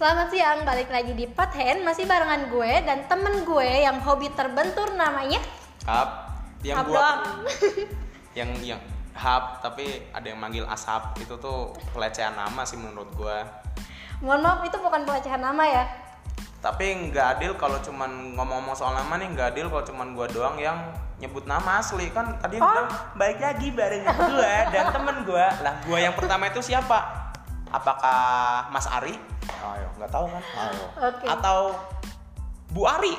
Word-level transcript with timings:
Selamat 0.00 0.32
siang, 0.32 0.64
balik 0.64 0.88
lagi 0.88 1.12
di 1.12 1.28
Pothead 1.28 1.84
Masih 1.84 2.08
barengan 2.08 2.48
gue 2.48 2.72
dan 2.88 3.04
temen 3.04 3.44
gue 3.44 3.84
yang 3.84 4.00
hobi 4.00 4.32
terbentur 4.32 4.96
namanya 4.96 5.36
Hap, 5.84 6.40
yang 6.64 6.80
Hap 6.80 6.86
gua 6.88 6.96
doang. 6.96 7.20
yang 8.40 8.48
yang 8.64 8.80
hap 9.12 9.60
tapi 9.60 10.08
ada 10.16 10.24
yang 10.24 10.40
manggil 10.40 10.64
asap. 10.72 11.20
Itu 11.20 11.36
tuh 11.36 11.76
pelecehan 11.92 12.32
nama 12.32 12.64
sih 12.64 12.80
menurut 12.80 13.12
gua. 13.12 13.44
Mohon 14.24 14.40
maaf, 14.40 14.60
itu 14.64 14.80
bukan 14.80 15.04
pelecehan 15.04 15.44
nama 15.44 15.68
ya? 15.68 15.84
Tapi 16.64 17.12
nggak 17.12 17.26
adil 17.36 17.52
kalau 17.60 17.76
cuman 17.84 18.40
ngomong-ngomong 18.40 18.72
soal 18.72 18.96
nama 18.96 19.20
nih 19.20 19.28
nggak 19.36 19.48
adil 19.52 19.68
kalau 19.68 19.84
cuman 19.84 20.16
gua 20.16 20.32
doang 20.32 20.56
yang 20.56 20.80
nyebut 21.20 21.44
nama 21.44 21.76
asli. 21.76 22.08
Kan 22.08 22.40
tadi 22.40 22.56
Oh. 22.56 22.64
bilang 22.64 22.88
baik 23.20 23.36
lagi 23.36 23.68
bareng 23.68 24.04
gua 24.08 24.56
dan 24.72 24.84
temen 24.96 25.16
gua. 25.28 25.48
Lah 25.60 25.74
gua 25.84 25.98
yang 26.00 26.16
pertama 26.16 26.48
itu 26.48 26.64
siapa? 26.64 27.28
Apakah 27.68 28.72
Mas 28.72 28.88
Ari 28.88 29.29
ayo. 29.48 29.88
Nggak 29.96 30.10
tahu 30.12 30.26
kan 30.28 30.44
ayo. 30.44 30.84
Oke. 31.08 31.26
atau 31.26 31.58
Bu 32.70 32.86
Ari. 32.86 33.14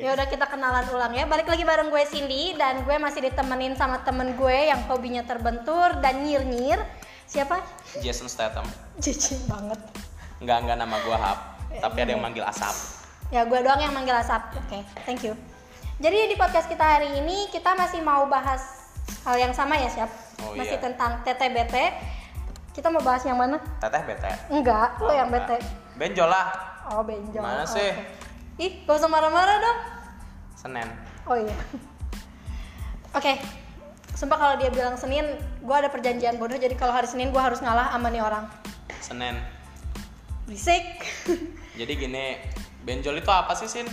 Ya 0.00 0.16
udah 0.16 0.26
kita 0.32 0.48
kenalan 0.48 0.88
ulang 0.88 1.12
ya. 1.12 1.28
Balik 1.28 1.52
lagi 1.52 1.60
bareng 1.60 1.92
gue 1.92 2.02
Cindy 2.08 2.56
Dan 2.56 2.88
gue 2.88 2.96
masih 2.96 3.20
ditemenin 3.20 3.76
sama 3.76 4.00
temen 4.00 4.32
gue 4.32 4.58
yang 4.72 4.80
hobinya 4.88 5.20
terbentur 5.28 6.00
dan 6.00 6.24
nyir-nyir. 6.24 6.80
Siapa? 7.28 7.60
Jason 8.00 8.32
Statham. 8.32 8.64
Cici 8.96 9.36
banget. 9.44 9.76
Nggak 10.40 10.58
nggak 10.64 10.78
nama 10.80 10.96
gua 11.02 11.18
hap 11.18 11.40
Ya, 11.68 11.84
tapi 11.84 12.00
ada 12.00 12.16
yang 12.16 12.24
manggil 12.24 12.40
asap. 12.48 12.72
Ya 13.28 13.44
gue 13.44 13.60
doang 13.60 13.76
yang 13.76 13.92
manggil 13.92 14.16
Asap. 14.16 14.56
Oke, 14.56 14.80
thank 15.04 15.20
you. 15.20 15.36
Jadi 16.00 16.32
di 16.32 16.36
podcast 16.38 16.70
kita 16.70 16.80
hari 16.80 17.10
ini 17.18 17.50
Kita 17.50 17.74
masih 17.74 18.00
mau 18.00 18.24
bahas 18.30 18.88
hal 19.26 19.34
yang 19.34 19.50
sama 19.50 19.74
ya 19.76 19.90
Siap? 19.90 20.10
Oh, 20.46 20.54
masih 20.54 20.78
iya. 20.78 20.84
tentang 20.86 21.26
TTBT 21.26 21.74
Kita 22.78 22.94
mau 22.94 23.02
bahas 23.02 23.26
yang 23.26 23.34
mana? 23.34 23.58
teteh 23.82 24.06
bete. 24.06 24.30
Enggak, 24.54 25.02
lo 25.02 25.10
Oh, 25.10 25.10
yang 25.10 25.34
enggak. 25.34 25.50
bete. 25.50 25.66
Benjol 25.98 26.30
lah. 26.30 26.46
Oh 26.94 27.02
benjol. 27.02 27.42
Mana 27.42 27.66
sih? 27.66 27.90
Oke. 27.90 28.62
Ih, 28.62 28.72
gak 28.86 29.02
usah 29.02 29.10
marah-marah 29.10 29.58
dong. 29.58 29.78
Senin 30.54 30.86
Oh 31.26 31.34
iya. 31.34 31.50
Oke. 33.18 33.34
Sumpah 34.14 34.38
kalau 34.38 34.54
dia 34.62 34.70
bilang 34.70 34.94
Senin 34.94 35.26
Gue 35.62 35.74
ada 35.78 35.86
perjanjian 35.86 36.42
bodoh 36.42 36.58
Jadi 36.58 36.74
kalau 36.74 36.90
hari 36.90 37.06
Senin 37.06 37.30
gue 37.34 37.38
harus 37.42 37.58
ngalah 37.58 37.90
sama 37.90 38.14
nih 38.14 38.22
orang. 38.22 38.46
Senin 39.02 39.34
Berisik 40.46 41.02
jadi 41.78 41.92
gini 41.98 42.38
benjol 42.86 43.18
itu 43.18 43.30
apa 43.30 43.58
sih 43.58 43.66
sin? 43.66 43.86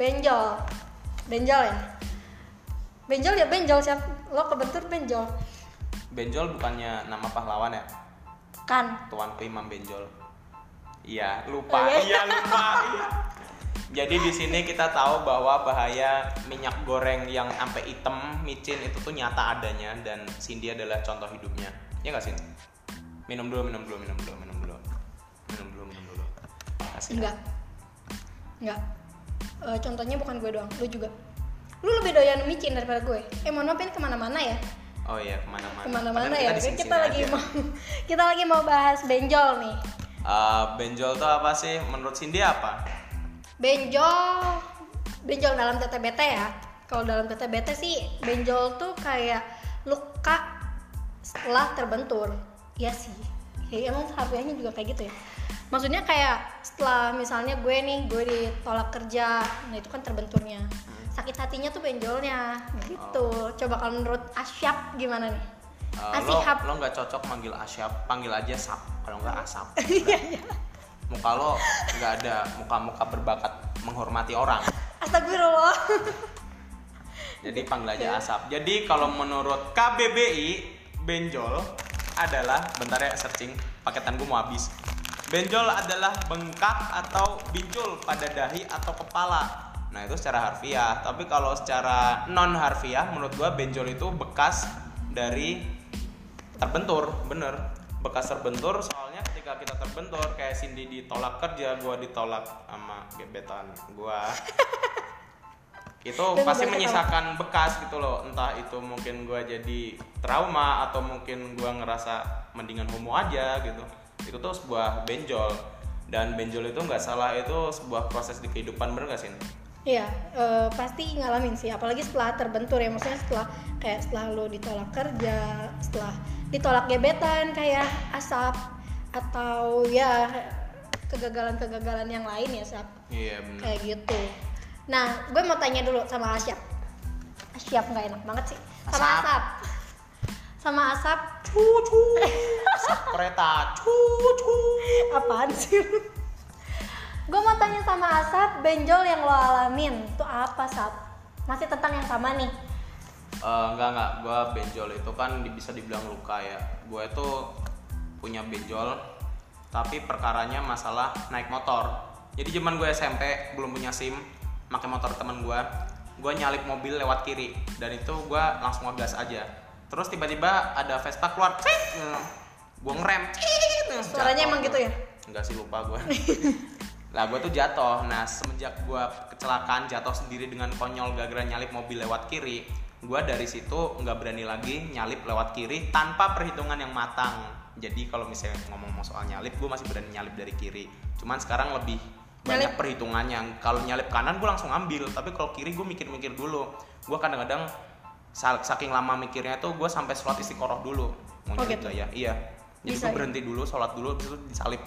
Benjol. 0.00 0.56
Benjol 1.28 1.68
ya? 1.68 1.76
Benjol 3.12 3.36
ya 3.36 3.44
benjol 3.44 3.80
siap. 3.84 4.00
Lo 4.32 4.48
kebentur 4.48 4.88
benjol. 4.88 5.28
Benjol 6.16 6.56
bukannya 6.56 7.08
nama 7.12 7.28
pahlawan 7.28 7.76
ya 7.76 7.84
Kan 8.72 8.96
tuanku 9.12 9.44
Imam 9.44 9.68
Benjol 9.68 10.08
iya 11.04 11.44
lupa. 11.44 11.76
Oh, 11.76 11.92
iya? 11.92 12.00
iya 12.00 12.20
lupa. 12.24 12.64
Iya. 12.80 13.04
jadi 13.92 14.16
di 14.16 14.32
sini 14.32 14.64
kita 14.64 14.88
tahu 14.96 15.28
bahwa 15.28 15.60
bahaya 15.60 16.32
minyak 16.48 16.72
goreng 16.88 17.28
yang 17.28 17.52
sampai 17.52 17.84
hitam 17.84 18.40
micin 18.40 18.80
itu 18.80 18.96
tuh 18.96 19.12
nyata 19.12 19.60
adanya 19.60 19.92
dan 20.00 20.24
Cindy 20.40 20.72
adalah 20.72 21.04
contoh 21.04 21.28
hidupnya. 21.28 21.68
Ya 22.00 22.16
nggak 22.16 22.24
Sin 22.24 22.38
minum 23.28 23.52
dulu 23.52 23.68
minum 23.68 23.84
dulu 23.84 24.00
minum 24.00 24.16
dulu 24.24 24.36
minum 24.40 24.56
dulu. 24.64 24.76
Minum 25.52 25.68
dulu 25.76 25.84
minum 25.92 26.04
dulu. 26.08 26.24
Kasih. 26.96 27.20
Enggak. 27.20 27.36
Enggak. 28.64 28.80
Eh, 29.68 29.78
Contohnya 29.84 30.16
bukan 30.16 30.40
gue 30.40 30.48
doang 30.48 30.70
Lu 30.80 30.88
juga. 30.88 31.12
Lu 31.84 31.92
lebih 32.00 32.16
doyan 32.16 32.40
micin 32.48 32.72
daripada 32.72 33.04
gue. 33.04 33.20
Eh 33.44 33.52
ini 33.52 33.92
ke 33.92 34.00
mana-mana 34.00 34.40
ya 34.40 34.56
oh 35.12 35.20
iya 35.20 35.36
ke 35.44 35.48
mana-mana. 35.52 35.84
Ke 35.84 35.88
mana-mana 35.92 36.36
ya 36.40 36.50
Kita, 36.56 36.60
sini-sini 36.64 36.92
lagi 36.96 37.20
aja. 37.20 37.28
mau 37.28 37.42
Kita 38.08 38.22
lagi 38.24 38.44
mau 38.48 38.62
bahas 38.64 39.00
benjol 39.04 39.48
nih. 39.60 39.76
Eh, 40.22 40.64
benjol 40.80 41.12
tuh 41.20 41.28
apa 41.28 41.50
sih? 41.52 41.76
Menurut 41.92 42.16
Cindy 42.16 42.40
apa? 42.40 42.86
Benjol 43.60 44.40
Benjol 45.22 45.54
dalam 45.54 45.76
TTBT 45.76 46.20
ya. 46.20 46.48
Kalau 46.88 47.04
dalam 47.04 47.28
TTBT 47.28 47.68
sih 47.76 47.96
Benjol 48.24 48.80
tuh 48.80 48.96
kayak 48.96 49.44
luka 49.84 50.64
setelah 51.20 51.76
terbentur. 51.76 52.32
Iya 52.80 52.92
sih. 52.96 53.14
Ya 53.68 53.92
emang 53.92 54.08
harfiahnya 54.16 54.56
juga 54.56 54.72
kayak 54.72 54.96
gitu 54.96 55.02
ya. 55.08 55.14
Maksudnya 55.72 56.04
kayak 56.04 56.60
setelah 56.60 57.16
misalnya 57.16 57.56
gue 57.56 57.72
nih 57.72 58.04
Gue 58.04 58.28
ditolak 58.28 58.92
kerja 58.92 59.40
Nah 59.72 59.76
itu 59.80 59.88
kan 59.88 60.04
terbenturnya 60.04 60.60
Sakit 61.12 61.36
hatinya 61.36 61.68
tuh 61.68 61.84
benjolnya. 61.84 62.56
Gitu. 62.88 63.28
Coba 63.52 63.74
kalau 63.76 64.00
menurut 64.00 64.22
Asyap 64.32 64.96
gimana 64.96 65.28
nih? 65.28 65.44
Eh, 65.92 66.20
lo 66.24 66.40
Asihab. 66.40 66.64
lo 66.64 66.72
nggak 66.80 66.94
cocok 66.96 67.22
manggil 67.28 67.52
Asyap 67.52 68.08
panggil 68.08 68.32
aja 68.32 68.56
Sap. 68.56 68.80
Kalau 69.04 69.20
nggak 69.20 69.36
Asap. 69.44 69.66
Iya 69.92 70.18
iya. 70.36 70.44
Muka 71.12 71.30
lo 71.36 71.60
nggak 72.00 72.12
ada. 72.24 72.36
Muka-muka 72.56 73.04
berbakat 73.12 73.52
menghormati 73.84 74.32
orang. 74.32 74.64
Astagfirullah. 75.04 75.76
Jadi 77.44 77.60
panggil 77.68 77.92
aja 77.92 78.16
Asap. 78.16 78.48
Jadi 78.48 78.88
kalau 78.88 79.12
menurut 79.12 79.76
KBBI 79.76 80.80
benjol 81.04 81.60
adalah 82.16 82.64
bentar 82.80 83.00
ya 83.00 83.12
searching 83.12 83.52
paketan 83.84 84.16
gue 84.16 84.24
mau 84.24 84.40
habis. 84.40 84.72
Benjol 85.28 85.64
adalah 85.64 86.12
bengkak 86.28 86.92
atau 86.92 87.40
bincul 87.52 87.96
pada 88.04 88.28
dahi 88.28 88.68
atau 88.68 88.92
kepala 88.92 89.71
nah 89.92 90.08
itu 90.08 90.16
secara 90.16 90.50
harfiah. 90.50 91.04
Tapi 91.04 91.28
kalau 91.28 91.52
secara 91.52 92.24
non 92.32 92.56
harfiah 92.56 93.12
menurut 93.12 93.36
gue 93.36 93.48
benjol 93.52 93.92
itu 93.92 94.08
bekas 94.10 94.64
dari 95.12 95.60
terbentur. 96.56 97.12
Bener 97.28 97.54
bekas 98.02 98.26
terbentur. 98.28 98.82
Soalnya 98.82 99.22
ketika 99.30 99.56
kita 99.62 99.74
terbentur 99.78 100.26
kayak 100.34 100.58
Cindy 100.58 100.90
ditolak 100.90 101.38
kerja 101.38 101.78
gua 101.78 101.96
ditolak 101.96 102.44
sama 102.66 103.06
gebetan 103.14 103.70
gua. 103.94 104.26
Itu 106.02 106.34
Dan 106.34 106.42
pasti 106.42 106.66
menyisakan 106.66 107.38
bekas 107.38 107.78
gitu 107.78 108.02
loh. 108.02 108.26
Entah 108.26 108.58
itu 108.58 108.74
mungkin 108.82 109.22
gua 109.22 109.46
jadi 109.46 109.94
trauma 110.18 110.90
atau 110.90 110.98
mungkin 110.98 111.54
gua 111.54 111.78
ngerasa 111.78 112.26
mendingan 112.58 112.90
homo 112.90 113.14
aja 113.14 113.62
gitu. 113.62 113.86
Itu 114.26 114.42
tuh 114.42 114.50
sebuah 114.50 115.06
benjol. 115.06 115.54
Dan 116.10 116.34
benjol 116.34 116.74
itu 116.74 116.82
nggak 116.82 116.98
salah 116.98 117.38
itu 117.38 117.70
sebuah 117.70 118.10
proses 118.10 118.42
di 118.42 118.50
kehidupan 118.50 118.92
bener 118.92 119.14
gak 119.16 119.24
sih 119.24 119.32
Iya, 119.82 120.06
eh, 120.38 120.68
pasti 120.78 121.18
ngalamin 121.18 121.58
sih. 121.58 121.66
Apalagi 121.74 122.06
setelah 122.06 122.38
terbentur 122.38 122.78
ya, 122.78 122.86
maksudnya 122.86 123.18
setelah 123.18 123.46
kayak 123.82 124.06
setelah 124.06 124.24
lo 124.30 124.46
ditolak 124.46 124.88
kerja, 124.94 125.66
setelah 125.82 126.14
ditolak 126.54 126.86
gebetan 126.86 127.50
kayak 127.50 127.88
asap 128.14 128.54
atau 129.10 129.82
ya 129.90 130.30
kegagalan-kegagalan 131.10 132.08
yang 132.08 132.24
lain 132.24 132.62
ya, 132.62 132.64
sap. 132.64 132.86
iya 133.10 133.42
bener 133.42 133.58
Kayak 133.58 133.78
gitu. 133.84 134.20
Nah, 134.86 135.28
gue 135.34 135.42
mau 135.44 135.58
tanya 135.58 135.82
dulu 135.82 136.06
sama 136.06 136.38
Asyap. 136.38 136.56
Asyap 137.58 137.84
nggak 137.90 138.06
enak 138.14 138.22
banget 138.22 138.54
sih. 138.54 138.58
Sama 138.86 138.96
Asap. 138.96 139.18
Asap. 139.18 139.42
Sama 140.62 140.82
Asap. 140.94 141.20
cucu 141.52 142.00
asap 142.80 143.00
kereta 143.12 143.76
cucu 143.76 144.56
Apaan 145.12 145.52
sih? 145.52 145.84
Gue 147.22 147.40
mau 147.40 147.54
tanya 147.54 147.78
sama 147.86 148.06
Asap, 148.18 148.66
benjol 148.66 149.02
yang 149.06 149.22
lo 149.22 149.30
alamin 149.30 150.02
itu 150.02 150.24
apa, 150.26 150.66
Sap? 150.66 150.90
Masih 151.46 151.70
tentang 151.70 151.94
yang 151.94 152.06
sama 152.06 152.34
nih. 152.34 152.50
Eh, 153.42 153.66
enggak 153.74 153.88
enggak, 153.94 154.10
gue 154.22 154.38
benjol 154.58 154.88
itu 154.94 155.10
kan 155.14 155.30
bisa 155.54 155.70
dibilang 155.70 156.02
luka 156.06 156.42
ya. 156.42 156.58
Gue 156.90 157.06
itu 157.06 157.28
punya 158.18 158.42
benjol, 158.42 158.98
tapi 159.70 160.02
perkaranya 160.02 160.62
masalah 160.62 161.14
naik 161.30 161.50
motor. 161.50 161.90
Jadi 162.34 162.48
zaman 162.54 162.78
gue 162.78 162.88
SMP 162.90 163.54
belum 163.54 163.74
punya 163.74 163.90
SIM, 163.94 164.14
pakai 164.70 164.88
motor 164.90 165.14
teman 165.14 165.42
gue, 165.42 165.58
gue 166.22 166.32
nyalip 166.38 166.62
mobil 166.66 166.98
lewat 166.98 167.26
kiri 167.26 167.54
dan 167.82 167.90
itu 167.94 168.14
gue 168.30 168.44
langsung 168.62 168.90
ngegas 168.90 169.18
aja. 169.18 169.42
Terus 169.90 170.08
tiba-tiba 170.08 170.72
ada 170.72 170.96
Vespa 171.02 171.34
keluar, 171.36 171.60
gue 172.82 172.94
ngerem, 172.94 173.22
Suaranya 174.00 174.42
jatuh 174.42 174.48
emang 174.48 174.60
gitu 174.64 174.78
ya? 174.80 174.90
Enggak 175.28 175.44
sih 175.44 175.54
lupa 175.54 175.84
gue. 175.84 176.00
lah 177.12 177.28
gue 177.28 177.38
tuh 177.38 177.52
jatuh. 177.52 178.08
Nah 178.08 178.24
semenjak 178.24 178.84
gue 178.84 179.02
kecelakaan 179.30 179.84
jatuh 179.86 180.12
sendiri 180.12 180.48
dengan 180.48 180.72
konyol 180.72 181.12
gara-gara 181.12 181.44
nyalip 181.44 181.68
mobil 181.70 182.00
lewat 182.00 182.28
kiri, 182.28 182.64
gue 182.98 183.20
dari 183.22 183.44
situ 183.44 184.00
nggak 184.00 184.16
berani 184.16 184.44
lagi 184.44 184.88
nyalip 184.88 185.20
lewat 185.22 185.52
kiri 185.52 185.92
tanpa 185.92 186.32
perhitungan 186.32 186.76
yang 186.76 186.92
matang. 186.92 187.32
Jadi 187.72 188.08
kalau 188.08 188.28
misalnya 188.28 188.60
ngomong-ngomong 188.68 189.00
soal 189.02 189.24
nyalip, 189.24 189.56
gue 189.56 189.64
masih 189.64 189.88
berani 189.88 190.12
nyalip 190.12 190.36
dari 190.36 190.52
kiri. 190.52 190.84
Cuman 191.16 191.40
sekarang 191.40 191.72
lebih 191.72 191.96
banyak 192.42 192.68
Nyalip? 192.68 192.78
perhitungannya. 192.80 193.40
Kalau 193.64 193.80
nyalip 193.82 194.12
kanan 194.12 194.36
gue 194.36 194.48
langsung 194.48 194.68
ambil, 194.68 195.08
tapi 195.08 195.32
kalau 195.32 195.56
kiri 195.56 195.72
gue 195.72 195.86
mikir-mikir 195.86 196.36
dulu. 196.36 196.68
Gue 197.02 197.16
kadang-kadang 197.16 197.64
sa- 198.32 198.60
saking 198.60 198.92
lama 198.92 199.16
mikirnya 199.16 199.56
tuh 199.56 199.72
gue 199.72 199.88
sampai 199.88 200.12
sholat 200.12 200.36
istiqoroh 200.36 200.84
dulu. 200.84 201.16
Mau 201.48 201.54
Oh, 201.56 201.64
gitu? 201.64 201.88
ya? 201.88 202.06
Iya. 202.12 202.34
Jadi 202.84 202.92
gue 202.98 203.08
ya? 203.08 203.14
berhenti 203.14 203.40
dulu, 203.40 203.62
sholat 203.64 203.96
dulu, 203.96 204.20
itu 204.20 204.36
disalip. 204.46 204.82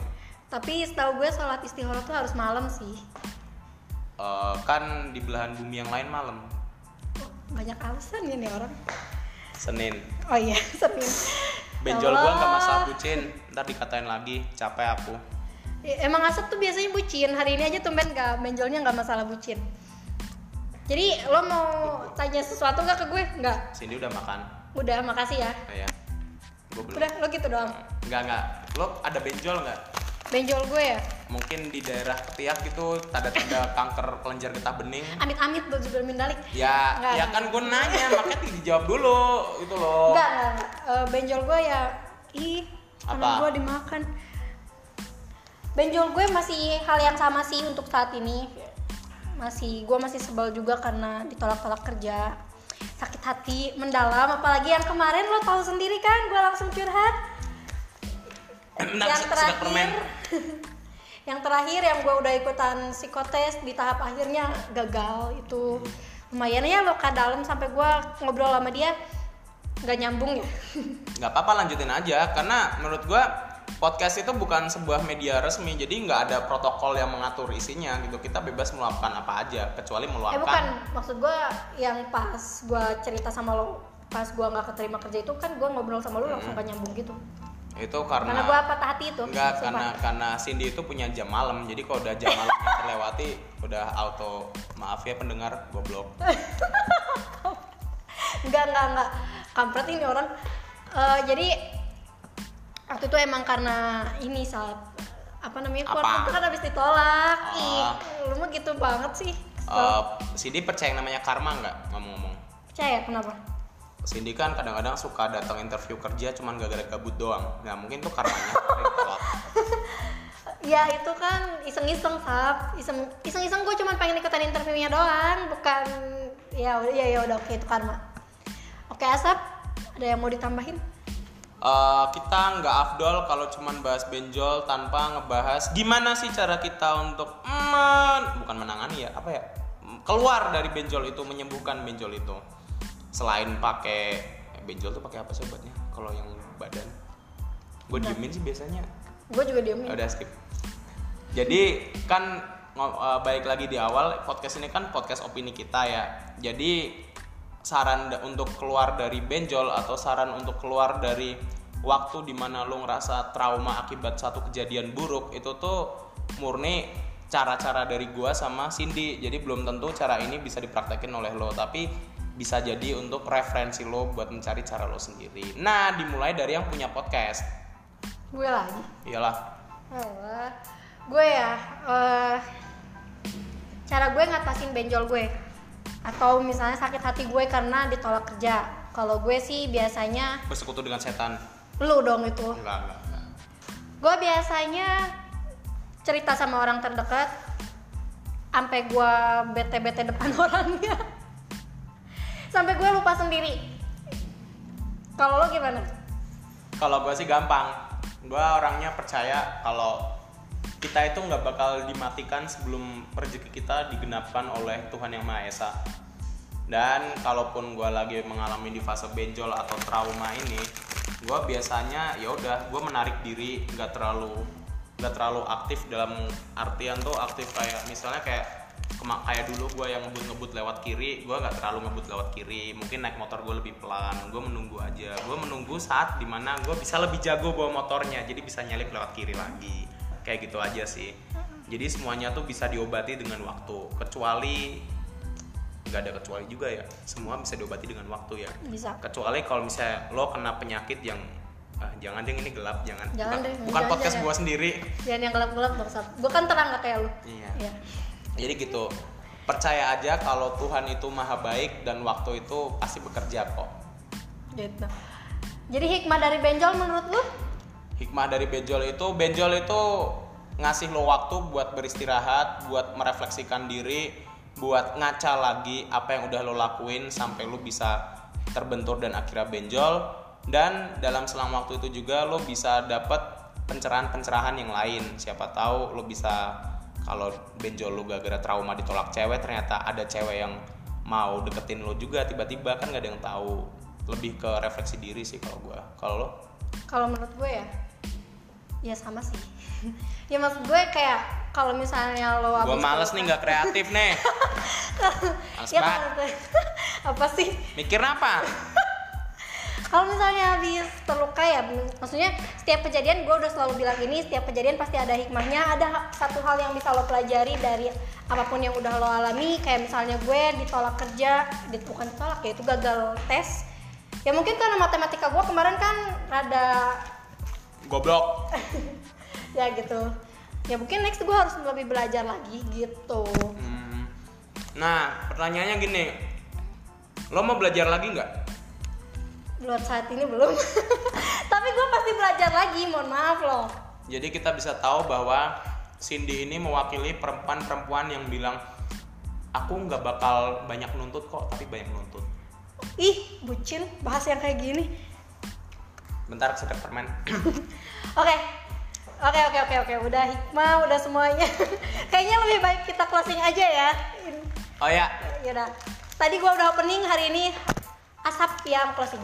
Tapi 0.56 0.88
setahu 0.88 1.20
gue 1.20 1.30
sholat 1.36 1.60
istihara 1.68 2.00
tuh 2.08 2.16
harus 2.16 2.32
malam 2.32 2.72
sih. 2.72 2.96
Eh, 4.16 4.56
kan 4.64 5.12
di 5.12 5.20
belahan 5.20 5.52
bumi 5.60 5.84
yang 5.84 5.92
lain 5.92 6.08
malam. 6.08 6.40
Oh, 7.20 7.28
banyak 7.52 7.76
alasan 7.76 8.24
ya 8.24 8.40
nih 8.40 8.48
orang. 8.56 8.72
Senin. 9.52 10.00
Oh 10.32 10.40
iya, 10.40 10.56
Senin. 10.80 11.12
Benjol 11.84 12.16
gua 12.16 12.24
Allah. 12.24 12.34
nggak 12.40 12.52
masalah 12.56 12.82
bucin, 12.88 13.20
ntar 13.52 13.68
dikatain 13.68 14.08
lagi 14.08 14.48
capek 14.56 14.96
aku. 14.96 15.16
Ya, 15.86 16.10
emang 16.10 16.24
asap 16.26 16.50
tuh 16.50 16.58
biasanya 16.58 16.90
bucin 16.90 17.30
hari 17.38 17.62
ini 17.62 17.70
aja 17.70 17.78
tumben 17.78 18.10
gak 18.18 18.42
benjolnya 18.42 18.82
nggak 18.82 19.06
masalah 19.06 19.22
bucin 19.22 19.62
jadi 20.90 21.30
lo 21.30 21.46
mau 21.46 21.70
tanya 22.18 22.42
sesuatu 22.42 22.82
nggak 22.82 22.98
ke 23.02 23.06
gue 23.14 23.24
nggak 23.38 23.58
Cindy 23.78 24.02
udah 24.02 24.10
makan 24.10 24.40
udah 24.74 25.06
makasih 25.06 25.46
ya 25.46 25.54
gue 26.74 26.82
belum 26.82 26.98
udah 26.98 27.12
lo 27.22 27.28
gitu 27.30 27.48
doang 27.54 27.70
nggak 28.10 28.22
nggak 28.26 28.44
lo 28.82 28.98
ada 29.06 29.22
benjol 29.22 29.62
nggak 29.62 29.80
benjol 30.34 30.62
gue 30.74 30.84
ya? 30.98 31.00
Mungkin 31.30 31.70
di 31.70 31.82
daerah 31.82 32.18
ketiak 32.18 32.62
itu 32.66 32.98
tanda-tanda 33.14 33.70
kanker 33.78 34.08
kelenjar 34.26 34.50
getah 34.54 34.76
bening. 34.78 35.06
Amit-amit 35.22 35.64
buat 35.70 35.82
juga 35.82 36.02
mindalik. 36.02 36.38
Ya 36.54 36.98
Nggak, 37.02 37.14
ya 37.18 37.26
kan 37.30 37.44
gue 37.50 37.62
nanya 37.62 38.06
makanya 38.14 38.38
dijawab 38.62 38.84
dulu 38.90 39.22
itu 39.62 39.76
loh. 39.78 40.14
Enggak, 40.14 40.30
enggak, 40.30 40.50
enggak. 40.54 40.70
Eh, 40.86 41.06
benjol 41.14 41.42
gue 41.46 41.60
ya 41.62 41.82
ih 42.36 42.62
Apa? 43.06 43.28
gue 43.46 43.50
dimakan. 43.62 44.02
Benjol 45.76 46.08
gue 46.16 46.26
masih 46.32 46.80
hal 46.88 46.98
yang 47.04 47.18
sama 47.20 47.44
sih 47.44 47.62
untuk 47.68 47.86
saat 47.92 48.16
ini. 48.16 48.48
Masih 49.36 49.84
gue 49.84 49.98
masih 50.00 50.18
sebel 50.24 50.56
juga 50.56 50.80
karena 50.80 51.28
ditolak-tolak 51.28 51.84
kerja. 51.84 52.34
Sakit 52.96 53.22
hati 53.24 53.60
mendalam 53.76 54.40
apalagi 54.40 54.72
yang 54.72 54.84
kemarin 54.88 55.28
lo 55.28 55.44
tahu 55.44 55.60
sendiri 55.64 56.00
kan 56.00 56.32
gue 56.32 56.40
langsung 56.40 56.70
curhat 56.72 57.36
Nah, 58.76 59.08
yang 59.08 59.24
terakhir 59.32 59.56
permen. 59.64 59.90
yang 61.30 61.40
terakhir 61.42 61.82
yang 61.82 62.00
gue 62.04 62.16
udah 62.22 62.34
ikutan 62.38 62.78
psikotes 62.92 63.64
di 63.64 63.72
tahap 63.72 64.04
akhirnya 64.04 64.52
gagal 64.76 65.40
itu. 65.40 65.80
Lumayan 66.36 66.68
ya 66.68 66.84
luka 66.84 67.08
dalam 67.16 67.48
sampai 67.48 67.72
gue 67.72 67.92
ngobrol 68.20 68.52
sama 68.52 68.70
dia 68.76 68.92
nggak 69.84 69.98
nyambung 70.00 70.40
ya. 70.40 70.48
Nggak 71.20 71.32
apa-apa 71.32 71.52
lanjutin 71.64 71.92
aja. 71.92 72.36
Karena 72.36 72.80
menurut 72.84 73.04
gua 73.08 73.24
podcast 73.76 74.24
itu 74.24 74.32
bukan 74.32 74.72
sebuah 74.72 75.04
media 75.04 75.44
resmi 75.44 75.76
jadi 75.76 76.06
nggak 76.08 76.20
ada 76.30 76.38
protokol 76.48 76.96
yang 77.00 77.12
mengatur 77.12 77.48
isinya 77.56 77.96
gitu. 78.04 78.20
Kita 78.20 78.44
bebas 78.44 78.76
meluapkan 78.76 79.16
apa 79.16 79.48
aja 79.48 79.72
kecuali 79.72 80.08
Eh 80.08 80.12
meluapkan 80.12 80.44
bukan, 80.44 80.66
maksud 80.96 81.16
gue 81.24 81.38
yang 81.80 82.08
pas 82.12 82.40
gue 82.40 82.84
cerita 83.04 83.32
sama 83.32 83.56
lo 83.56 83.84
pas 84.12 84.28
gue 84.28 84.48
nggak 84.48 84.66
keterima 84.72 84.98
kerja 85.02 85.28
itu 85.28 85.34
kan 85.40 85.60
gue 85.60 85.68
ngobrol 85.68 86.00
sama 86.00 86.24
lo 86.24 86.30
langsung 86.30 86.56
gak 86.56 86.68
nyambung 86.72 86.94
gitu 86.96 87.12
itu 87.78 87.98
karena, 88.06 88.30
karena 88.32 88.42
gue 88.42 88.58
patah 88.66 88.88
hati 88.90 89.04
itu 89.10 89.22
Enggak, 89.22 89.52
sumpah. 89.52 89.62
karena 89.66 89.86
karena 90.00 90.28
Cindy 90.36 90.64
itu 90.70 90.80
punya 90.80 91.06
jam 91.10 91.28
malam. 91.28 91.64
Jadi 91.64 91.82
kalau 91.84 91.98
udah 92.00 92.14
jam 92.14 92.30
malamnya 92.34 92.70
terlewati, 92.78 93.30
udah 93.62 93.84
auto 93.94 94.50
maaf 94.76 95.02
ya 95.02 95.14
pendengar 95.14 95.66
goblok. 95.70 96.10
enggak 98.42 98.62
enggak 98.66 98.84
enggak 98.90 99.10
kampret 99.52 99.86
ini 99.88 100.04
orang 100.04 100.28
Eh, 100.88 101.20
jadi 101.28 101.48
waktu 102.88 103.06
itu 103.06 103.16
emang 103.18 103.44
karena 103.44 104.02
ini 104.18 104.42
saat 104.42 104.74
apa 105.38 105.58
namanya 105.60 105.86
keluarga 105.86 106.24
itu 106.24 106.32
kan 106.32 106.44
habis 106.46 106.62
ditolak 106.64 107.38
Oh. 107.52 107.58
ih 107.60 107.84
lu 108.26 108.34
mah 108.38 108.48
gitu 108.50 108.72
banget 108.76 109.12
sih 109.14 109.34
Eh, 109.66 110.02
Cindy 110.34 110.62
percaya 110.62 110.90
yang 110.90 110.98
namanya 111.02 111.20
karma 111.20 111.52
nggak 111.58 111.76
ngomong-ngomong? 111.92 112.34
percaya 112.66 113.04
kenapa 113.04 113.34
Cindy 114.06 114.38
kan 114.38 114.54
kadang-kadang 114.54 114.94
suka 114.94 115.34
datang 115.34 115.66
interview 115.66 115.98
kerja 115.98 116.30
cuman 116.38 116.62
gara-gara 116.62 116.86
gabut 116.86 117.18
doang. 117.18 117.42
Nah 117.66 117.74
mungkin 117.74 118.06
tuh 118.06 118.14
karmanya 118.14 118.54
ya 120.72 120.86
itu 120.94 121.12
kan 121.18 121.58
iseng-iseng 121.66 122.22
sap. 122.22 122.78
Iseng 122.78 123.10
iseng-iseng 123.26 123.66
gue 123.66 123.76
cuma 123.82 123.98
pengen 123.98 124.22
ikutan 124.22 124.46
interviewnya 124.46 124.94
doang 124.94 125.50
bukan 125.50 125.84
ya 126.54 126.86
udah 126.86 126.94
ya 126.94 127.06
ya 127.18 127.20
udah 127.26 127.36
oke 127.42 127.50
itu 127.50 127.66
karma. 127.66 127.98
Oke 128.94 129.10
asap 129.10 129.42
ada 129.98 130.06
yang 130.06 130.22
mau 130.22 130.30
ditambahin? 130.30 130.78
Eh, 131.66 132.06
kita 132.14 132.62
nggak 132.62 132.76
afdol 132.78 133.26
kalau 133.26 133.50
cuman 133.50 133.82
bahas 133.82 134.06
benjol 134.06 134.70
tanpa 134.70 135.18
ngebahas 135.18 135.74
gimana 135.74 136.14
sih 136.14 136.30
cara 136.30 136.62
kita 136.62 137.02
untuk 137.02 137.42
men 137.50 138.46
bukan 138.46 138.56
menangani 138.62 139.10
ya 139.10 139.18
apa 139.18 139.34
ya? 139.34 139.42
Keluar 140.06 140.54
dari 140.54 140.70
benjol 140.70 141.10
itu 141.10 141.26
menyembuhkan 141.26 141.82
benjol 141.82 142.14
itu 142.14 142.38
selain 143.16 143.48
pakai 143.64 144.20
eh, 144.52 144.62
benjol 144.68 144.92
tuh 144.92 145.00
pakai 145.00 145.24
apa 145.24 145.32
sih 145.32 145.48
obatnya? 145.48 145.72
Kalau 145.96 146.12
yang 146.12 146.28
badan? 146.60 146.84
Gue 147.88 148.04
diemin 148.04 148.28
sih 148.28 148.44
biasanya. 148.44 148.84
Gue 149.32 149.48
juga 149.48 149.64
diemin. 149.64 149.88
Udah 149.88 150.08
skip. 150.12 150.28
Jadi 151.32 151.88
kan 152.12 152.44
eh, 152.76 153.20
baik 153.24 153.48
lagi 153.48 153.72
di 153.72 153.80
awal 153.80 154.28
podcast 154.28 154.60
ini 154.60 154.68
kan 154.68 154.92
podcast 154.92 155.24
opini 155.24 155.56
kita 155.56 155.82
ya. 155.88 156.04
Jadi 156.44 156.92
saran 157.64 158.12
untuk 158.28 158.52
keluar 158.60 159.00
dari 159.00 159.24
benjol 159.24 159.72
atau 159.72 159.96
saran 159.96 160.36
untuk 160.36 160.60
keluar 160.60 161.00
dari 161.00 161.34
waktu 161.82 162.28
di 162.28 162.36
mana 162.36 162.68
lo 162.68 162.84
ngerasa 162.84 163.32
trauma 163.32 163.80
akibat 163.82 164.20
satu 164.20 164.44
kejadian 164.52 164.92
buruk 164.94 165.34
itu 165.34 165.56
tuh 165.58 166.12
murni 166.38 166.86
cara-cara 167.26 167.88
dari 167.88 168.12
gua 168.12 168.36
sama 168.36 168.68
Cindy. 168.68 169.24
Jadi 169.24 169.40
belum 169.40 169.64
tentu 169.64 169.90
cara 169.96 170.20
ini 170.20 170.38
bisa 170.38 170.60
dipraktekin 170.60 171.10
oleh 171.16 171.32
lo. 171.32 171.50
Tapi 171.56 171.88
bisa 172.36 172.60
jadi 172.60 173.00
untuk 173.00 173.24
referensi 173.24 173.88
lo 173.88 174.12
buat 174.12 174.28
mencari 174.28 174.60
cara 174.68 174.84
lo 174.86 175.00
sendiri. 175.00 175.56
Nah 175.56 175.96
dimulai 175.96 176.36
dari 176.36 176.60
yang 176.60 176.68
punya 176.68 176.92
podcast. 176.92 177.48
Gue 178.30 178.44
lagi. 178.44 178.82
Iyalah. 179.08 179.36
Alah. 179.96 180.52
gue 181.06 181.22
ya 181.22 181.54
eh, 181.86 182.38
cara 183.88 184.12
gue 184.12 184.24
ngatasin 184.28 184.76
benjol 184.76 185.08
gue. 185.08 185.32
Atau 186.04 186.44
misalnya 186.44 186.76
sakit 186.76 187.02
hati 187.02 187.24
gue 187.32 187.44
karena 187.48 187.88
ditolak 187.88 188.28
kerja. 188.36 188.68
Kalau 188.92 189.24
gue 189.24 189.40
sih 189.40 189.72
biasanya 189.72 190.44
bersekutu 190.52 190.84
dengan 190.84 191.00
setan. 191.00 191.40
Lu 191.80 192.04
dong 192.04 192.28
itu. 192.28 192.52
Enggak 192.52 192.78
enggak, 192.84 193.00
enggak. 193.08 193.24
gue 193.96 194.16
biasanya 194.28 194.88
cerita 196.04 196.38
sama 196.38 196.62
orang 196.62 196.84
terdekat 196.84 197.32
sampai 198.52 198.88
gue 198.88 199.12
bete-bete 199.56 200.08
depan 200.08 200.32
orangnya 200.46 200.96
sampai 202.56 202.80
gue 202.80 202.90
lupa 202.96 203.12
sendiri 203.20 203.76
kalau 205.16 205.40
lo 205.40 205.48
gimana 205.48 205.80
Kalau 206.76 207.08
gue 207.08 207.16
sih 207.16 207.24
gampang. 207.24 207.72
Gue 208.28 208.36
orangnya 208.40 208.92
percaya 209.00 209.64
kalau 209.64 210.04
kita 210.84 211.08
itu 211.08 211.24
nggak 211.24 211.40
bakal 211.40 211.88
dimatikan 211.88 212.44
sebelum 212.52 213.08
rezeki 213.16 213.48
kita 213.48 213.88
digenapkan 213.96 214.52
oleh 214.52 214.84
Tuhan 214.92 215.16
yang 215.16 215.24
Maha 215.24 215.48
Esa. 215.48 215.72
Dan 216.68 217.16
kalaupun 217.24 217.80
gue 217.80 217.88
lagi 217.88 218.20
mengalami 218.28 218.76
di 218.76 218.84
fase 218.84 219.08
benjol 219.16 219.56
atau 219.56 219.80
trauma 219.88 220.36
ini, 220.36 220.60
gue 221.24 221.40
biasanya 221.48 222.20
ya 222.20 222.36
udah 222.36 222.68
gue 222.68 222.82
menarik 222.84 223.24
diri, 223.24 223.64
nggak 223.72 223.96
terlalu 223.96 224.36
nggak 225.00 225.14
terlalu 225.16 225.48
aktif 225.48 225.80
dalam 225.88 226.12
artian 226.60 227.00
tuh 227.00 227.16
aktif 227.24 227.48
kayak 227.56 227.88
misalnya 227.88 228.20
kayak 228.20 228.65
kayak 229.06 229.46
dulu 229.54 229.66
gue 229.78 229.88
yang 229.94 230.02
ngebut-ngebut 230.02 230.52
lewat 230.58 230.78
kiri 230.82 231.22
gue 231.22 231.36
nggak 231.38 231.62
terlalu 231.62 231.86
ngebut 231.86 232.06
lewat 232.10 232.28
kiri. 232.34 232.74
Mungkin 232.74 233.06
naik 233.06 233.18
motor 233.22 233.42
gue 233.46 233.56
lebih 233.62 233.74
pelan. 233.78 234.18
Gue 234.34 234.42
menunggu 234.42 234.82
aja. 234.82 235.14
Gue 235.26 235.38
menunggu 235.38 235.78
saat 235.78 236.18
di 236.18 236.26
mana 236.26 236.58
gue 236.66 236.74
bisa 236.78 236.98
lebih 236.98 237.22
jago 237.22 237.54
bawa 237.54 237.86
motornya. 237.86 238.26
Jadi 238.26 238.42
bisa 238.42 238.66
nyalip 238.66 238.90
lewat 238.90 239.14
kiri 239.14 239.38
lagi. 239.38 239.86
Kayak 240.26 240.50
gitu 240.50 240.58
aja 240.58 240.84
sih. 240.90 241.14
Jadi 241.66 241.86
semuanya 241.90 242.34
tuh 242.34 242.46
bisa 242.46 242.66
diobati 242.66 243.18
dengan 243.18 243.42
waktu. 243.46 243.78
Kecuali 243.98 244.82
nggak 245.86 246.02
ada 246.02 246.12
kecuali 246.18 246.46
juga 246.50 246.68
ya. 246.70 246.86
Semua 247.06 247.38
bisa 247.38 247.54
diobati 247.54 247.86
dengan 247.86 248.10
waktu 248.10 248.46
ya. 248.46 248.52
Bisa. 248.66 248.98
Kecuali 248.98 249.46
kalau 249.46 249.70
misalnya 249.70 250.10
lo 250.14 250.34
kena 250.34 250.58
penyakit 250.58 251.02
yang 251.06 251.22
ah, 251.78 251.92
jangan 252.02 252.26
deh 252.26 252.34
ini 252.34 252.50
gelap 252.54 252.82
jangan. 252.86 253.06
Jangan 253.14 253.38
bukan, 253.38 253.46
deh, 253.46 253.54
bukan 253.70 253.74
jangan, 253.86 253.92
podcast 253.94 254.16
gue 254.18 254.34
sendiri. 254.34 254.70
Jangan 255.06 255.22
yang 255.30 255.34
gelap-gelap 255.34 255.74
bangsat. 255.78 256.06
Gue 256.18 256.32
kan 256.34 256.50
terang 256.50 256.74
gak 256.74 256.82
kayak 256.82 256.98
lu. 257.06 257.10
Iya. 257.30 257.50
Iya. 257.62 257.74
Jadi 258.36 258.54
gitu. 258.60 258.92
Percaya 259.46 259.94
aja 259.94 260.18
kalau 260.18 260.58
Tuhan 260.58 260.90
itu 260.90 261.06
maha 261.08 261.38
baik 261.38 261.86
dan 261.86 262.02
waktu 262.02 262.42
itu 262.42 262.74
pasti 262.82 262.98
bekerja 262.98 263.46
kok. 263.54 263.70
gitu 264.56 264.88
jadi 265.66 265.86
hikmah 265.98 266.22
dari 266.22 266.38
benjol 266.38 266.78
menurut 266.78 267.10
lu 267.10 267.22
Hikmah 267.96 268.28
dari 268.28 268.44
benjol 268.52 268.92
itu, 268.92 269.08
benjol 269.16 269.56
itu 269.56 269.82
ngasih 270.60 270.92
lo 270.92 271.08
waktu 271.08 271.48
buat 271.48 271.80
beristirahat, 271.80 272.68
buat 272.68 273.00
merefleksikan 273.00 273.72
diri, 273.72 274.12
buat 274.60 275.00
ngaca 275.00 275.34
lagi 275.40 275.88
apa 275.88 276.20
yang 276.20 276.28
udah 276.28 276.42
lo 276.44 276.60
lakuin 276.60 277.08
sampai 277.08 277.48
lo 277.48 277.56
bisa 277.56 278.20
terbentur 278.52 279.00
dan 279.00 279.16
akhirnya 279.16 279.48
benjol. 279.48 280.12
Dan 280.44 281.00
dalam 281.00 281.24
selang 281.24 281.56
waktu 281.56 281.80
itu 281.80 282.04
juga 282.04 282.28
lo 282.28 282.44
bisa 282.44 282.84
dapat 282.84 283.24
pencerahan-pencerahan 283.64 284.60
yang 284.60 284.76
lain. 284.76 285.16
Siapa 285.16 285.56
tahu 285.56 285.96
lo 285.96 286.04
bisa 286.04 286.52
kalau 287.06 287.30
benjol 287.56 287.94
lo 287.94 288.04
gara-gara 288.04 288.42
trauma 288.42 288.74
ditolak 288.74 289.10
cewek 289.10 289.40
ternyata 289.40 289.78
ada 289.80 290.04
cewek 290.04 290.42
yang 290.42 290.58
mau 291.06 291.38
deketin 291.40 291.80
lo 291.80 291.94
juga 291.94 292.26
tiba-tiba 292.26 292.76
kan 292.76 292.90
gak 292.90 293.00
ada 293.00 293.10
yang 293.10 293.22
tahu. 293.22 293.62
Lebih 294.06 294.38
ke 294.38 294.52
refleksi 294.60 294.98
diri 294.98 295.22
sih 295.22 295.38
kalau 295.38 295.58
gua. 295.62 295.82
Kalau 295.96 296.16
lo 296.18 296.28
kalau 296.86 297.08
menurut 297.08 297.30
gue 297.36 297.50
ya 297.52 297.66
ya 298.84 298.96
sama 298.96 299.22
sih. 299.22 299.38
Ya 300.26 300.42
maksud 300.42 300.66
gue 300.66 300.82
kayak 300.90 301.22
kalau 301.54 301.78
misalnya 301.78 302.42
lo 302.42 302.50
Gue 302.66 302.82
males 302.82 303.14
nih 303.14 303.22
nggak 303.24 303.42
kreatif 303.42 303.86
nih. 303.94 304.18
Males 305.62 305.70
ya 305.70 305.82
gue- 305.86 306.38
apa 307.14 307.26
sih? 307.30 307.54
Mikir 307.78 308.02
apa? 308.02 308.42
Kalau 309.90 310.10
misalnya 310.10 310.58
habis 310.58 310.88
terluka 311.06 311.44
ya 311.46 311.62
maksudnya 312.02 312.30
setiap 312.58 312.86
kejadian 312.86 313.24
gue 313.24 313.36
udah 313.36 313.52
selalu 313.54 313.86
bilang 313.86 313.98
ini 314.02 314.26
setiap 314.26 314.50
kejadian 314.50 314.76
pasti 314.76 314.98
ada 314.98 315.14
hikmahnya 315.14 315.62
ada 315.78 316.10
satu 316.14 316.42
hal 316.42 316.58
yang 316.58 316.74
bisa 316.74 316.90
lo 316.92 317.06
pelajari 317.06 317.54
dari 317.62 317.88
apa 318.26 318.44
pun 318.50 318.62
yang 318.62 318.74
udah 318.74 318.94
lo 318.98 319.06
alami 319.06 319.62
kayak 319.62 319.86
misalnya 319.86 320.18
gue 320.26 320.42
ditolak 320.66 320.98
kerja 320.98 321.46
bukan 321.86 322.10
ditolak 322.10 322.40
ya 322.42 322.52
itu 322.54 322.64
gagal 322.66 323.00
tes 323.30 323.70
ya 324.26 324.32
mungkin 324.34 324.58
karena 324.58 324.78
matematika 324.82 325.30
gue 325.30 325.44
kemarin 325.46 325.78
kan 325.78 325.96
rada 326.30 326.68
Goblok. 327.86 328.50
ya 329.58 329.70
gitu 329.78 330.10
ya 330.66 330.82
mungkin 330.82 331.06
next 331.06 331.22
gue 331.22 331.36
harus 331.38 331.54
lebih 331.62 331.86
belajar 331.86 332.26
lagi 332.26 332.66
gitu 332.74 333.22
Hmm. 333.54 333.86
Nah, 334.76 335.32
pertanyaannya 335.32 335.76
gini. 335.80 336.06
Lo 337.32 337.42
mau 337.42 337.56
belajar 337.56 337.88
lagi 337.88 338.12
nggak? 338.12 338.45
Buat 339.66 339.82
saat 339.82 340.06
ini 340.14 340.24
belum 340.24 340.54
tapi 341.52 341.68
gue 341.74 341.88
pasti 341.92 342.12
belajar 342.14 342.52
lagi 342.54 342.82
mohon 342.88 343.10
maaf 343.10 343.40
loh 343.42 343.66
Jadi 344.06 344.30
kita 344.30 344.54
bisa 344.54 344.78
tahu 344.78 345.10
bahwa 345.10 345.58
Cindy 345.98 346.46
ini 346.46 346.62
mewakili 346.62 347.18
perempuan-perempuan 347.18 348.14
yang 348.14 348.22
bilang 348.30 348.62
aku 349.50 349.74
nggak 349.90 350.06
bakal 350.06 350.62
banyak 350.70 350.94
nuntut 350.94 351.26
kok, 351.26 351.50
tapi 351.50 351.66
banyak 351.66 351.90
nuntut. 351.90 352.22
ih 353.02 353.42
bucin 353.42 353.82
bahas 354.06 354.22
yang 354.30 354.38
kayak 354.38 354.62
gini 354.62 354.86
Bentar 356.26 356.54
sedap 356.54 356.82
permen. 356.82 357.06
Oke. 358.22 358.36
Oke 359.16 359.40
oke 359.48 359.58
oke 359.64 359.76
oke 359.86 359.96
udah 360.10 360.26
hikmah 360.28 360.86
udah 360.86 361.00
semuanya. 361.00 361.46
Kayaknya 362.12 362.36
lebih 362.46 362.60
baik 362.62 362.82
kita 362.84 363.06
closing 363.08 363.38
aja 363.40 363.64
ya. 363.64 363.90
oh 364.82 364.90
ya, 364.92 365.08
Ya 365.46 365.54
udah. 365.56 365.70
Tadi 366.18 366.36
gua 366.42 366.52
udah 366.58 366.74
opening 366.74 367.06
hari 367.06 367.30
ini 367.32 367.54
asap 368.26 368.68
yang 368.68 368.92
closing. 368.98 369.22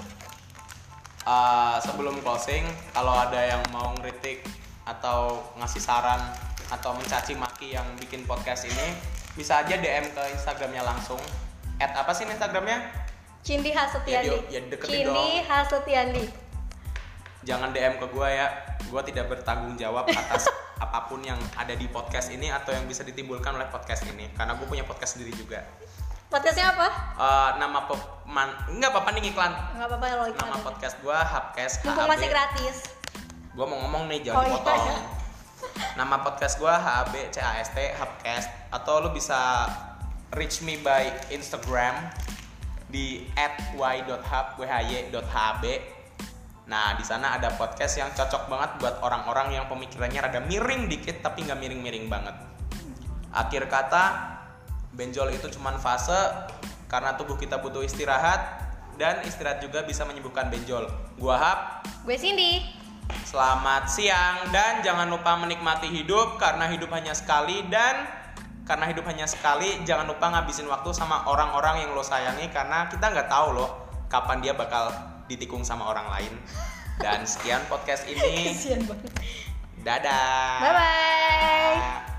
Uh, 1.26 1.78
sebelum 1.82 2.18
closing, 2.22 2.66
kalau 2.94 3.14
ada 3.14 3.38
yang 3.38 3.64
mau 3.74 3.94
ngeritik 4.00 4.46
atau 4.88 5.42
ngasih 5.62 5.82
saran 5.82 6.22
atau 6.72 6.96
mencaci 6.96 7.36
maki 7.36 7.76
yang 7.76 7.86
bikin 8.00 8.24
podcast 8.24 8.66
ini, 8.66 8.96
bisa 9.36 9.62
aja 9.62 9.76
DM 9.78 10.10
ke 10.12 10.24
Instagramnya 10.34 10.82
langsung. 10.86 11.20
At 11.82 11.94
apa 11.98 12.14
sih 12.14 12.26
Instagramnya? 12.26 12.80
Cindi 13.42 13.74
Hasutiandi. 13.74 14.54
Ya, 14.54 14.62
ya 14.62 14.78
Cindi. 14.78 15.42
Hasutiandi. 15.46 16.26
jangan 17.42 17.74
DM 17.74 17.98
ke 17.98 18.06
gue 18.14 18.28
ya 18.30 18.54
gue 18.86 19.02
tidak 19.10 19.34
bertanggung 19.34 19.74
jawab 19.74 20.06
atas 20.14 20.46
apa 20.86 21.10
pun 21.10 21.22
yang 21.26 21.38
ada 21.58 21.74
di 21.74 21.90
podcast 21.90 22.30
ini 22.30 22.54
atau 22.54 22.70
yang 22.70 22.86
bisa 22.86 23.02
ditimbulkan 23.02 23.58
oleh 23.58 23.66
podcast 23.70 24.06
ini 24.06 24.30
karena 24.38 24.54
gue 24.58 24.68
punya 24.70 24.86
podcast 24.86 25.18
sendiri 25.18 25.34
juga 25.34 25.66
Podcastnya 26.32 26.72
apa? 26.72 26.88
Eh, 27.20 27.50
nama 27.60 27.84
peman 27.84 28.48
nggak 28.72 28.90
apa-apa 28.90 29.10
nih 29.12 29.36
iklan 29.36 29.52
Nggak 29.76 29.88
apa-apa 29.92 30.06
ya 30.08 30.16
lo 30.16 30.26
iklan 30.26 30.48
nama 30.48 30.64
podcast 30.64 30.96
gue 31.04 31.12
Hubcast 31.14 31.84
Mumpung 31.84 32.08
masih 32.08 32.30
gratis. 32.32 32.78
gue 33.52 33.66
mau 33.68 33.84
ngomong 33.84 34.08
nih 34.08 34.24
jangan 34.24 34.40
Oh, 34.40 34.44
iya. 34.48 34.52
dipotong 34.56 34.86
nama 35.94 36.16
podcast 36.24 36.56
gue 36.56 36.72
HAB 36.72 37.14
CAST 37.30 37.76
Hubcast 38.00 38.48
atau 38.72 39.04
lu 39.04 39.12
bisa 39.12 39.68
reach 40.32 40.64
me 40.64 40.80
by 40.80 41.04
Instagram 41.28 42.00
di 42.88 43.28
@y.hub 43.76 44.48
why.hb 44.56 45.64
Nah, 46.62 46.96
di 46.96 47.04
sana 47.04 47.36
ada 47.36 47.52
podcast 47.52 48.00
yang 48.00 48.08
cocok 48.16 48.48
banget 48.48 48.72
buat 48.80 48.96
orang-orang 49.04 49.52
yang 49.52 49.68
pemikirannya 49.68 50.24
rada 50.24 50.40
miring 50.40 50.88
dikit 50.88 51.20
tapi 51.20 51.44
nggak 51.44 51.60
miring-miring 51.60 52.08
banget. 52.08 52.32
Akhir 53.30 53.68
kata, 53.68 54.31
benjol 54.96 55.32
itu 55.32 55.48
cuman 55.52 55.80
fase 55.80 56.16
karena 56.92 57.16
tubuh 57.16 57.40
kita 57.40 57.60
butuh 57.60 57.84
istirahat 57.84 58.68
dan 59.00 59.24
istirahat 59.24 59.64
juga 59.64 59.82
bisa 59.88 60.04
menyembuhkan 60.04 60.52
benjol. 60.52 60.86
Gua 61.18 61.40
Hap, 61.40 61.60
Gue 62.04 62.20
Cindy. 62.20 62.62
selamat 63.28 63.88
siang 63.88 64.52
dan 64.52 64.84
jangan 64.84 65.08
lupa 65.08 65.36
menikmati 65.40 65.88
hidup 65.88 66.40
karena 66.40 66.68
hidup 66.68 66.92
hanya 66.92 67.16
sekali 67.16 67.64
dan 67.72 68.08
karena 68.68 68.88
hidup 68.88 69.04
hanya 69.08 69.28
sekali 69.28 69.84
jangan 69.84 70.08
lupa 70.08 70.32
ngabisin 70.32 70.68
waktu 70.70 70.96
sama 70.96 71.28
orang-orang 71.28 71.84
yang 71.88 71.92
lo 71.92 72.04
sayangi 72.04 72.48
karena 72.54 72.88
kita 72.88 73.12
nggak 73.12 73.28
tahu 73.28 73.58
loh 73.58 73.70
kapan 74.12 74.44
dia 74.44 74.52
bakal 74.52 74.92
ditikung 75.32 75.64
sama 75.64 75.88
orang 75.88 76.12
lain. 76.12 76.34
Dan 77.00 77.24
sekian 77.24 77.64
podcast 77.72 78.04
ini. 78.06 78.52
Dadah. 79.88 80.60
Bye 80.62 80.74
bye. 80.76 82.11